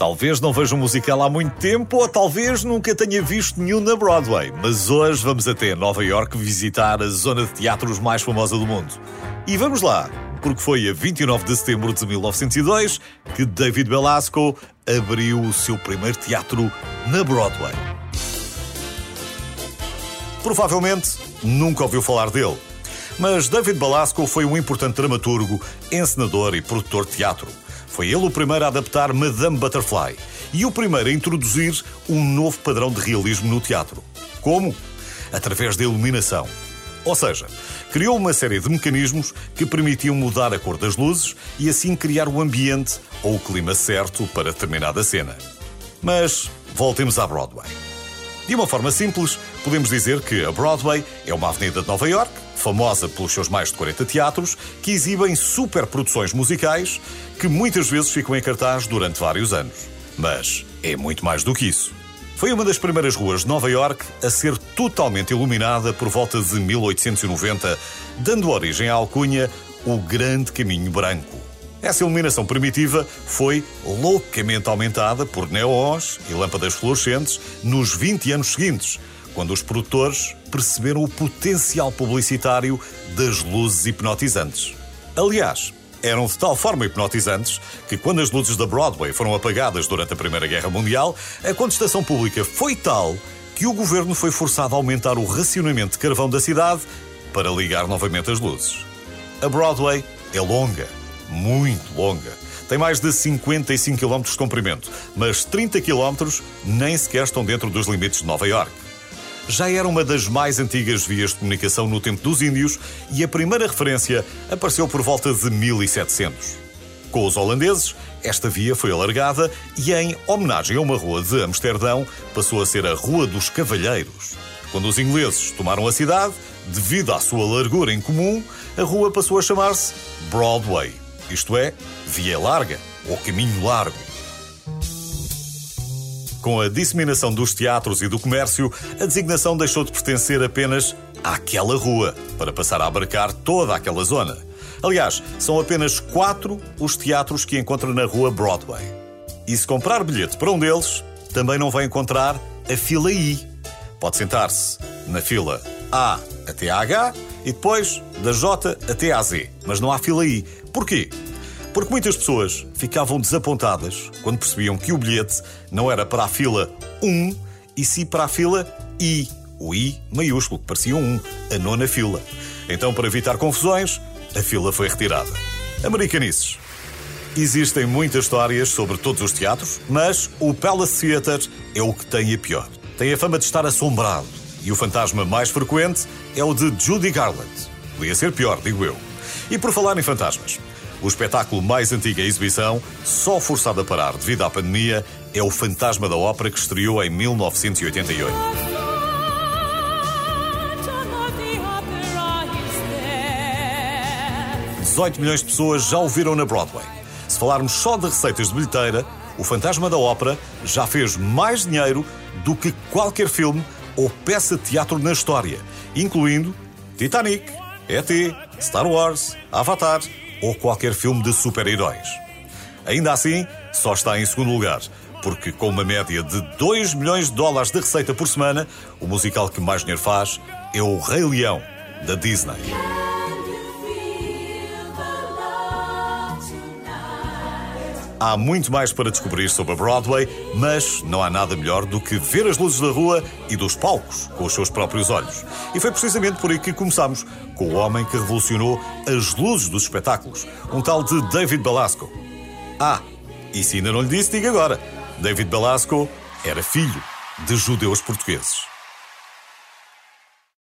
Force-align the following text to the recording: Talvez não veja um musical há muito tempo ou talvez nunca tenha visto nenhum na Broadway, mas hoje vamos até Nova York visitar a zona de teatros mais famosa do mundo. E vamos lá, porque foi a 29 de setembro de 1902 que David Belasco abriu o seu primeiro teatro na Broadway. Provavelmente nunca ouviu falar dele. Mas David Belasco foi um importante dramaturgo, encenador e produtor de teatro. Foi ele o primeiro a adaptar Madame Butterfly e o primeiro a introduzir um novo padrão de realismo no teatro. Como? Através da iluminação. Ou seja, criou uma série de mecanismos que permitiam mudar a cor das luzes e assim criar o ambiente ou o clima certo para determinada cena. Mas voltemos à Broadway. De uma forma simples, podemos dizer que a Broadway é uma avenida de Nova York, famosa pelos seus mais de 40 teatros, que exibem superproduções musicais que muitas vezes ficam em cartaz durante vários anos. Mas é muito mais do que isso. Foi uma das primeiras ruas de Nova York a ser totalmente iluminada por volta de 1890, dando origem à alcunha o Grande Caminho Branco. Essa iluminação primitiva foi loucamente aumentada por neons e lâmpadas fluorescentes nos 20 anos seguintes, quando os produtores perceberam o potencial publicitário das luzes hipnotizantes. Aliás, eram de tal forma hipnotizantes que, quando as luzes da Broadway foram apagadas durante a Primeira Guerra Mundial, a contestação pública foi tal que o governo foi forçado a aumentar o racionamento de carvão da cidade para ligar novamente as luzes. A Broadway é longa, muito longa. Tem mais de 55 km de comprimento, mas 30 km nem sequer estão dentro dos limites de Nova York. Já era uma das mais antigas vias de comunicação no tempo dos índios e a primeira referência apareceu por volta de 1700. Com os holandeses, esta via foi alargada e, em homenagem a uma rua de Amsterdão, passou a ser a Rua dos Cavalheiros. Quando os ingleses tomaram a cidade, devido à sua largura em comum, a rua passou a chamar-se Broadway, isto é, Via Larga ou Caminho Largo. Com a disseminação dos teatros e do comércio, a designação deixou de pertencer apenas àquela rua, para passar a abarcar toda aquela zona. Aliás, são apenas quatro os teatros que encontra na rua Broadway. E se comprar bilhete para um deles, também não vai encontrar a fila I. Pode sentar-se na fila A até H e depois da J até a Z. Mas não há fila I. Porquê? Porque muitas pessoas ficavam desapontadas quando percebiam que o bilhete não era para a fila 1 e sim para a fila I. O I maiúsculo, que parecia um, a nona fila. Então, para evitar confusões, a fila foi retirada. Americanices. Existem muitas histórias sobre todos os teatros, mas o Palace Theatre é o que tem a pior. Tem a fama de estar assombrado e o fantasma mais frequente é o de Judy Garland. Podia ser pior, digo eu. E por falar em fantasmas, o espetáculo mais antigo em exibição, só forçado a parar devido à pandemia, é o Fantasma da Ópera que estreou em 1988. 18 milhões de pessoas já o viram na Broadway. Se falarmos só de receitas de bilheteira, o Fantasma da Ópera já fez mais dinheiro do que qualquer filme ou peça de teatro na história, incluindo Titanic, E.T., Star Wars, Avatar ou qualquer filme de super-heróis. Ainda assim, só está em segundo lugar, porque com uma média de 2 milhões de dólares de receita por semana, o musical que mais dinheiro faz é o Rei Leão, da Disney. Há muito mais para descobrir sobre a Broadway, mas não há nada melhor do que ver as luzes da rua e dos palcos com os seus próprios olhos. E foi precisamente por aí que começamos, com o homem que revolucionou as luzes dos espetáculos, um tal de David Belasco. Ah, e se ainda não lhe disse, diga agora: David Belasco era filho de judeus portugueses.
Talvez 0.00 0.40
não 0.40 0.50
veja 0.50 0.74
um 0.74 0.78
musical 0.78 1.22
há 1.22 1.28
muito 1.28 1.52
tempo 1.56 1.98
ou 1.98 2.08
talvez 2.08 2.64
nunca 2.64 2.94
tenha 2.94 3.20
visto 3.20 3.60
nenhum 3.60 3.80
na 3.80 3.94
Broadway, 3.94 4.50
mas 4.62 4.88
hoje 4.88 5.22
vamos 5.22 5.46
até 5.46 5.74
Nova 5.74 6.02
York 6.02 6.38
visitar 6.38 7.02
a 7.02 7.06
zona 7.06 7.44
de 7.44 7.52
teatros 7.52 7.98
mais 7.98 8.22
famosa 8.22 8.56
do 8.56 8.66
mundo. 8.66 8.94
E 9.46 9.58
vamos 9.58 9.82
lá, 9.82 10.08
porque 10.40 10.58
foi 10.58 10.88
a 10.88 10.94
29 10.94 11.44
de 11.44 11.54
setembro 11.54 11.92
de 11.92 12.06
1902 12.06 12.98
que 13.36 13.44
David 13.44 13.90
Belasco 13.90 14.56
abriu 14.88 15.38
o 15.38 15.52
seu 15.52 15.76
primeiro 15.76 16.16
teatro 16.16 16.72
na 17.08 17.22
Broadway. 17.22 17.74
Provavelmente 20.42 21.18
nunca 21.42 21.82
ouviu 21.82 22.00
falar 22.00 22.30
dele. 22.30 22.56
Mas 23.18 23.48
David 23.48 23.78
Belasco 23.78 24.26
foi 24.26 24.44
um 24.44 24.56
importante 24.56 24.96
dramaturgo, 24.96 25.60
encenador 25.90 26.54
e 26.54 26.62
produtor 26.62 27.04
de 27.04 27.12
teatro. 27.12 27.48
Foi 27.86 28.06
ele 28.06 28.26
o 28.26 28.30
primeiro 28.30 28.64
a 28.64 28.68
adaptar 28.68 29.12
Madame 29.12 29.58
Butterfly 29.58 30.16
e 30.52 30.64
o 30.64 30.70
primeiro 30.70 31.08
a 31.08 31.12
introduzir 31.12 31.82
um 32.08 32.24
novo 32.24 32.58
padrão 32.58 32.90
de 32.90 33.00
realismo 33.00 33.52
no 33.52 33.60
teatro. 33.60 34.02
Como? 34.40 34.74
Através 35.32 35.76
da 35.76 35.84
iluminação. 35.84 36.48
Ou 37.04 37.14
seja, 37.14 37.46
criou 37.92 38.16
uma 38.16 38.32
série 38.32 38.60
de 38.60 38.68
mecanismos 38.68 39.32
que 39.54 39.64
permitiam 39.64 40.14
mudar 40.14 40.52
a 40.52 40.58
cor 40.58 40.76
das 40.76 40.96
luzes 40.96 41.34
e 41.58 41.68
assim 41.68 41.96
criar 41.96 42.28
o 42.28 42.40
ambiente 42.40 43.00
ou 43.22 43.36
o 43.36 43.40
clima 43.40 43.74
certo 43.74 44.26
para 44.28 44.52
determinada 44.52 45.02
cena. 45.02 45.36
Mas 46.02 46.50
voltemos 46.74 47.18
à 47.18 47.26
Broadway. 47.26 47.68
De 48.46 48.54
uma 48.54 48.66
forma 48.66 48.90
simples, 48.90 49.38
podemos 49.62 49.88
dizer 49.88 50.20
que 50.20 50.44
a 50.44 50.50
Broadway 50.50 51.04
é 51.26 51.32
uma 51.32 51.48
avenida 51.48 51.82
de 51.82 51.88
Nova 51.88 52.08
York, 52.08 52.32
famosa 52.60 53.08
pelos 53.08 53.32
seus 53.32 53.48
mais 53.48 53.70
de 53.70 53.74
40 53.74 54.04
teatros, 54.04 54.56
que 54.82 54.90
exibem 54.90 55.34
superproduções 55.34 56.32
musicais 56.32 57.00
que 57.38 57.48
muitas 57.48 57.88
vezes 57.88 58.10
ficam 58.10 58.36
em 58.36 58.42
cartaz 58.42 58.86
durante 58.86 59.20
vários 59.20 59.52
anos. 59.52 59.88
Mas 60.16 60.64
é 60.82 60.96
muito 60.96 61.24
mais 61.24 61.42
do 61.42 61.54
que 61.54 61.66
isso. 61.66 61.92
Foi 62.36 62.52
uma 62.52 62.64
das 62.64 62.78
primeiras 62.78 63.16
ruas 63.16 63.42
de 63.42 63.48
Nova 63.48 63.70
York 63.70 64.02
a 64.22 64.30
ser 64.30 64.56
totalmente 64.56 65.30
iluminada 65.30 65.92
por 65.92 66.08
volta 66.08 66.40
de 66.40 66.58
1890, 66.58 67.78
dando 68.18 68.48
origem 68.48 68.88
à 68.88 68.94
alcunha 68.94 69.50
o 69.84 69.98
Grande 69.98 70.50
Caminho 70.50 70.90
Branco. 70.90 71.38
Essa 71.82 72.02
iluminação 72.02 72.44
primitiva 72.44 73.06
foi 73.26 73.64
loucamente 73.84 74.68
aumentada 74.68 75.24
por 75.24 75.50
neons 75.50 76.18
e 76.28 76.34
lâmpadas 76.34 76.74
fluorescentes 76.74 77.40
nos 77.62 77.94
20 77.94 78.32
anos 78.32 78.48
seguintes, 78.48 78.98
quando 79.34 79.52
os 79.52 79.62
produtores 79.62 80.34
perceberam 80.50 81.02
o 81.02 81.08
potencial 81.08 81.90
publicitário 81.92 82.78
das 83.16 83.42
luzes 83.42 83.86
hipnotizantes. 83.86 84.74
Aliás, 85.16 85.72
eram 86.02 86.26
de 86.26 86.38
tal 86.38 86.56
forma 86.56 86.86
hipnotizantes 86.86 87.60
que, 87.88 87.96
quando 87.96 88.20
as 88.20 88.30
luzes 88.30 88.56
da 88.56 88.66
Broadway 88.66 89.12
foram 89.12 89.34
apagadas 89.34 89.86
durante 89.86 90.12
a 90.12 90.16
Primeira 90.16 90.46
Guerra 90.46 90.70
Mundial, 90.70 91.14
a 91.44 91.54
contestação 91.54 92.02
pública 92.02 92.44
foi 92.44 92.74
tal 92.74 93.16
que 93.54 93.66
o 93.66 93.72
governo 93.72 94.14
foi 94.14 94.30
forçado 94.30 94.74
a 94.74 94.78
aumentar 94.78 95.18
o 95.18 95.24
racionamento 95.24 95.92
de 95.92 95.98
carvão 95.98 96.30
da 96.30 96.40
cidade 96.40 96.80
para 97.32 97.50
ligar 97.50 97.86
novamente 97.86 98.30
as 98.30 98.40
luzes. 98.40 98.84
A 99.42 99.48
Broadway 99.48 100.04
é 100.32 100.40
longa, 100.40 100.88
muito 101.28 101.94
longa. 101.94 102.32
Tem 102.68 102.78
mais 102.78 103.00
de 103.00 103.12
55 103.12 103.98
km 103.98 104.22
de 104.22 104.36
comprimento, 104.36 104.90
mas 105.16 105.44
30 105.44 105.80
km 105.80 106.40
nem 106.64 106.96
sequer 106.96 107.24
estão 107.24 107.44
dentro 107.44 107.68
dos 107.68 107.86
limites 107.86 108.20
de 108.20 108.26
Nova 108.26 108.46
York. 108.46 108.70
Já 109.50 109.68
era 109.68 109.88
uma 109.88 110.04
das 110.04 110.28
mais 110.28 110.60
antigas 110.60 111.04
vias 111.04 111.30
de 111.30 111.38
comunicação 111.38 111.88
no 111.88 112.00
tempo 112.00 112.22
dos 112.22 112.40
índios 112.40 112.78
e 113.10 113.24
a 113.24 113.28
primeira 113.28 113.66
referência 113.66 114.24
apareceu 114.48 114.86
por 114.86 115.02
volta 115.02 115.34
de 115.34 115.50
1700. 115.50 116.56
Com 117.10 117.26
os 117.26 117.36
holandeses, 117.36 117.96
esta 118.22 118.48
via 118.48 118.76
foi 118.76 118.92
alargada 118.92 119.50
e, 119.76 119.92
em 119.92 120.16
homenagem 120.28 120.76
a 120.76 120.80
uma 120.80 120.96
rua 120.96 121.20
de 121.20 121.42
Amsterdão, 121.42 122.06
passou 122.32 122.62
a 122.62 122.66
ser 122.66 122.86
a 122.86 122.94
Rua 122.94 123.26
dos 123.26 123.50
Cavalheiros. 123.50 124.36
Quando 124.70 124.86
os 124.86 125.00
ingleses 125.00 125.50
tomaram 125.50 125.84
a 125.88 125.90
cidade, 125.90 126.32
devido 126.68 127.12
à 127.12 127.18
sua 127.18 127.44
largura 127.44 127.92
em 127.92 128.00
comum, 128.00 128.44
a 128.78 128.82
rua 128.82 129.10
passou 129.10 129.36
a 129.36 129.42
chamar-se 129.42 129.92
Broadway, 130.30 130.92
isto 131.28 131.56
é, 131.56 131.74
Via 132.06 132.38
Larga 132.38 132.78
ou 133.08 133.16
Caminho 133.16 133.64
Largo. 133.64 134.09
Com 136.40 136.60
a 136.60 136.68
disseminação 136.68 137.32
dos 137.32 137.52
teatros 137.52 138.00
e 138.00 138.08
do 138.08 138.18
comércio, 138.18 138.72
a 138.98 139.04
designação 139.04 139.56
deixou 139.56 139.84
de 139.84 139.92
pertencer 139.92 140.42
apenas 140.42 140.96
àquela 141.22 141.76
rua, 141.76 142.14
para 142.38 142.52
passar 142.52 142.80
a 142.80 142.86
abarcar 142.86 143.32
toda 143.32 143.74
aquela 143.74 144.02
zona. 144.04 144.38
Aliás, 144.82 145.22
são 145.38 145.60
apenas 145.60 146.00
quatro 146.00 146.58
os 146.78 146.96
teatros 146.96 147.44
que 147.44 147.58
encontra 147.58 147.92
na 147.92 148.06
rua 148.06 148.30
Broadway. 148.30 148.82
E 149.46 149.54
se 149.54 149.66
comprar 149.66 150.02
bilhete 150.02 150.38
para 150.38 150.50
um 150.50 150.58
deles, 150.58 151.04
também 151.34 151.58
não 151.58 151.70
vai 151.70 151.84
encontrar 151.84 152.40
a 152.70 152.76
fila 152.76 153.12
I. 153.12 153.38
Pode 153.98 154.16
sentar-se 154.16 154.78
na 155.08 155.20
fila 155.20 155.60
A 155.92 156.18
até 156.46 156.70
H 156.70 157.12
e 157.44 157.52
depois 157.52 158.02
da 158.22 158.32
J 158.32 158.78
até 158.88 159.12
a 159.12 159.22
Z. 159.22 159.50
Mas 159.66 159.78
não 159.78 159.92
há 159.92 159.98
fila 159.98 160.24
I. 160.24 160.42
Porquê? 160.72 161.10
Porque 161.72 161.90
muitas 161.90 162.16
pessoas 162.16 162.66
ficavam 162.74 163.20
desapontadas 163.20 164.10
quando 164.22 164.38
percebiam 164.38 164.76
que 164.76 164.92
o 164.92 164.98
bilhete 164.98 165.42
não 165.70 165.90
era 165.90 166.04
para 166.04 166.24
a 166.24 166.28
fila 166.28 166.70
1 167.02 167.36
e 167.76 167.84
sim 167.84 168.04
para 168.04 168.24
a 168.24 168.28
fila 168.28 168.66
I. 169.00 169.28
O 169.58 169.74
I 169.74 170.00
maiúsculo, 170.10 170.58
que 170.58 170.66
parecia 170.66 170.96
um, 170.96 171.20
a 171.54 171.58
nona 171.58 171.86
fila. 171.86 172.20
Então, 172.68 172.94
para 172.94 173.06
evitar 173.06 173.36
confusões, 173.36 174.00
a 174.34 174.42
fila 174.42 174.72
foi 174.72 174.88
retirada. 174.88 175.30
Americanices. 175.84 176.58
Existem 177.36 177.86
muitas 177.86 178.24
histórias 178.24 178.70
sobre 178.70 178.98
todos 178.98 179.22
os 179.22 179.32
teatros, 179.32 179.80
mas 179.88 180.30
o 180.40 180.52
Palace 180.52 181.06
Theatre 181.06 181.48
é 181.74 181.82
o 181.82 181.92
que 181.92 182.04
tem 182.06 182.34
a 182.34 182.38
pior. 182.38 182.68
Tem 182.98 183.12
a 183.12 183.16
fama 183.16 183.38
de 183.38 183.44
estar 183.44 183.64
assombrado 183.64 184.26
e 184.62 184.72
o 184.72 184.76
fantasma 184.76 185.24
mais 185.24 185.48
frequente 185.50 186.06
é 186.34 186.42
o 186.42 186.52
de 186.52 186.72
Judy 186.84 187.10
Garland. 187.10 187.48
Podia 187.96 188.14
ser 188.14 188.32
pior, 188.32 188.60
digo 188.62 188.84
eu. 188.84 189.09
E 189.50 189.58
por 189.58 189.72
falar 189.72 189.98
em 189.98 190.02
fantasmas, 190.02 190.60
o 191.02 191.08
espetáculo 191.08 191.60
mais 191.60 191.92
antigo 191.92 192.20
em 192.20 192.24
exibição, 192.24 192.80
só 193.04 193.40
forçado 193.40 193.80
a 193.80 193.84
parar 193.84 194.12
devido 194.12 194.42
à 194.42 194.50
pandemia, 194.50 195.04
é 195.34 195.42
o 195.42 195.50
Fantasma 195.50 196.08
da 196.08 196.16
Ópera 196.16 196.50
que 196.50 196.58
estreou 196.58 197.02
em 197.02 197.10
1988. 197.10 198.32
18 204.82 205.20
milhões 205.20 205.40
de 205.40 205.46
pessoas 205.46 205.84
já 205.84 205.98
o 205.98 206.08
viram 206.08 206.34
na 206.34 206.44
Broadway. 206.44 206.84
Se 207.26 207.38
falarmos 207.38 207.72
só 207.72 207.96
de 207.96 208.06
receitas 208.06 208.48
de 208.48 208.54
bilheteira, 208.54 209.06
o 209.38 209.44
Fantasma 209.44 209.88
da 209.88 209.96
Ópera 209.96 210.36
já 210.64 210.86
fez 210.86 211.16
mais 211.16 211.64
dinheiro 211.64 212.04
do 212.44 212.54
que 212.54 212.72
qualquer 212.90 213.28
filme 213.28 213.64
ou 213.96 214.10
peça 214.24 214.56
de 214.56 214.62
teatro 214.62 214.98
na 214.98 215.12
história, 215.12 215.58
incluindo 215.94 216.54
Titanic, 216.98 217.50
E.T., 217.88 218.49
Star 218.60 218.86
Wars, 218.86 219.36
Avatar 219.50 220.00
ou 220.42 220.54
qualquer 220.54 220.94
filme 220.94 221.22
de 221.22 221.32
super-heróis. 221.32 222.08
Ainda 222.86 223.12
assim, 223.12 223.46
só 223.72 223.92
está 223.92 224.18
em 224.18 224.26
segundo 224.26 224.52
lugar, 224.52 224.80
porque 225.22 225.52
com 225.52 225.68
uma 225.68 225.84
média 225.84 226.22
de 226.22 226.40
2 226.56 226.94
milhões 226.94 227.28
de 227.28 227.34
dólares 227.34 227.70
de 227.70 227.78
receita 227.78 228.14
por 228.14 228.26
semana, 228.26 228.66
o 229.00 229.06
musical 229.06 229.48
que 229.48 229.60
mais 229.60 229.82
dinheiro 229.82 230.00
faz 230.00 230.40
é 230.74 230.82
o 230.82 230.98
Rei 230.98 231.24
Leão, 231.24 231.62
da 232.06 232.14
Disney. 232.14 233.09
Há 238.22 238.36
muito 238.36 238.70
mais 238.70 238.92
para 238.92 239.10
descobrir 239.10 239.48
sobre 239.48 239.72
a 239.72 239.76
Broadway, 239.76 240.28
mas 240.54 241.02
não 241.04 241.22
há 241.22 241.30
nada 241.30 241.56
melhor 241.56 241.86
do 241.86 241.98
que 241.98 242.18
ver 242.18 242.46
as 242.46 242.58
luzes 242.58 242.78
da 242.78 242.90
rua 242.90 243.24
e 243.48 243.56
dos 243.56 243.74
palcos 243.74 244.28
com 244.36 244.44
os 244.44 244.52
seus 244.52 244.68
próprios 244.68 245.08
olhos. 245.08 245.42
E 245.74 245.80
foi 245.80 245.90
precisamente 245.90 246.38
por 246.38 246.50
aí 246.50 246.58
que 246.58 246.70
começamos, 246.70 247.24
com 247.54 247.70
o 247.70 247.76
homem 247.76 248.04
que 248.04 248.18
revolucionou 248.18 248.78
as 249.08 249.34
luzes 249.36 249.70
dos 249.70 249.84
espetáculos, 249.84 250.46
um 250.70 250.82
tal 250.82 251.02
de 251.02 251.18
David 251.30 251.62
Belasco. 251.62 252.12
Ah, 252.78 253.00
e 253.54 253.64
se 253.64 253.76
ainda 253.78 253.90
não 253.90 254.02
lhe 254.02 254.08
disse, 254.08 254.32
diga 254.32 254.50
agora: 254.50 254.78
David 255.18 255.48
Belasco 255.48 256.06
era 256.44 256.62
filho 256.62 257.02
de 257.46 257.56
judeus 257.56 258.02
portugueses. 258.02 258.69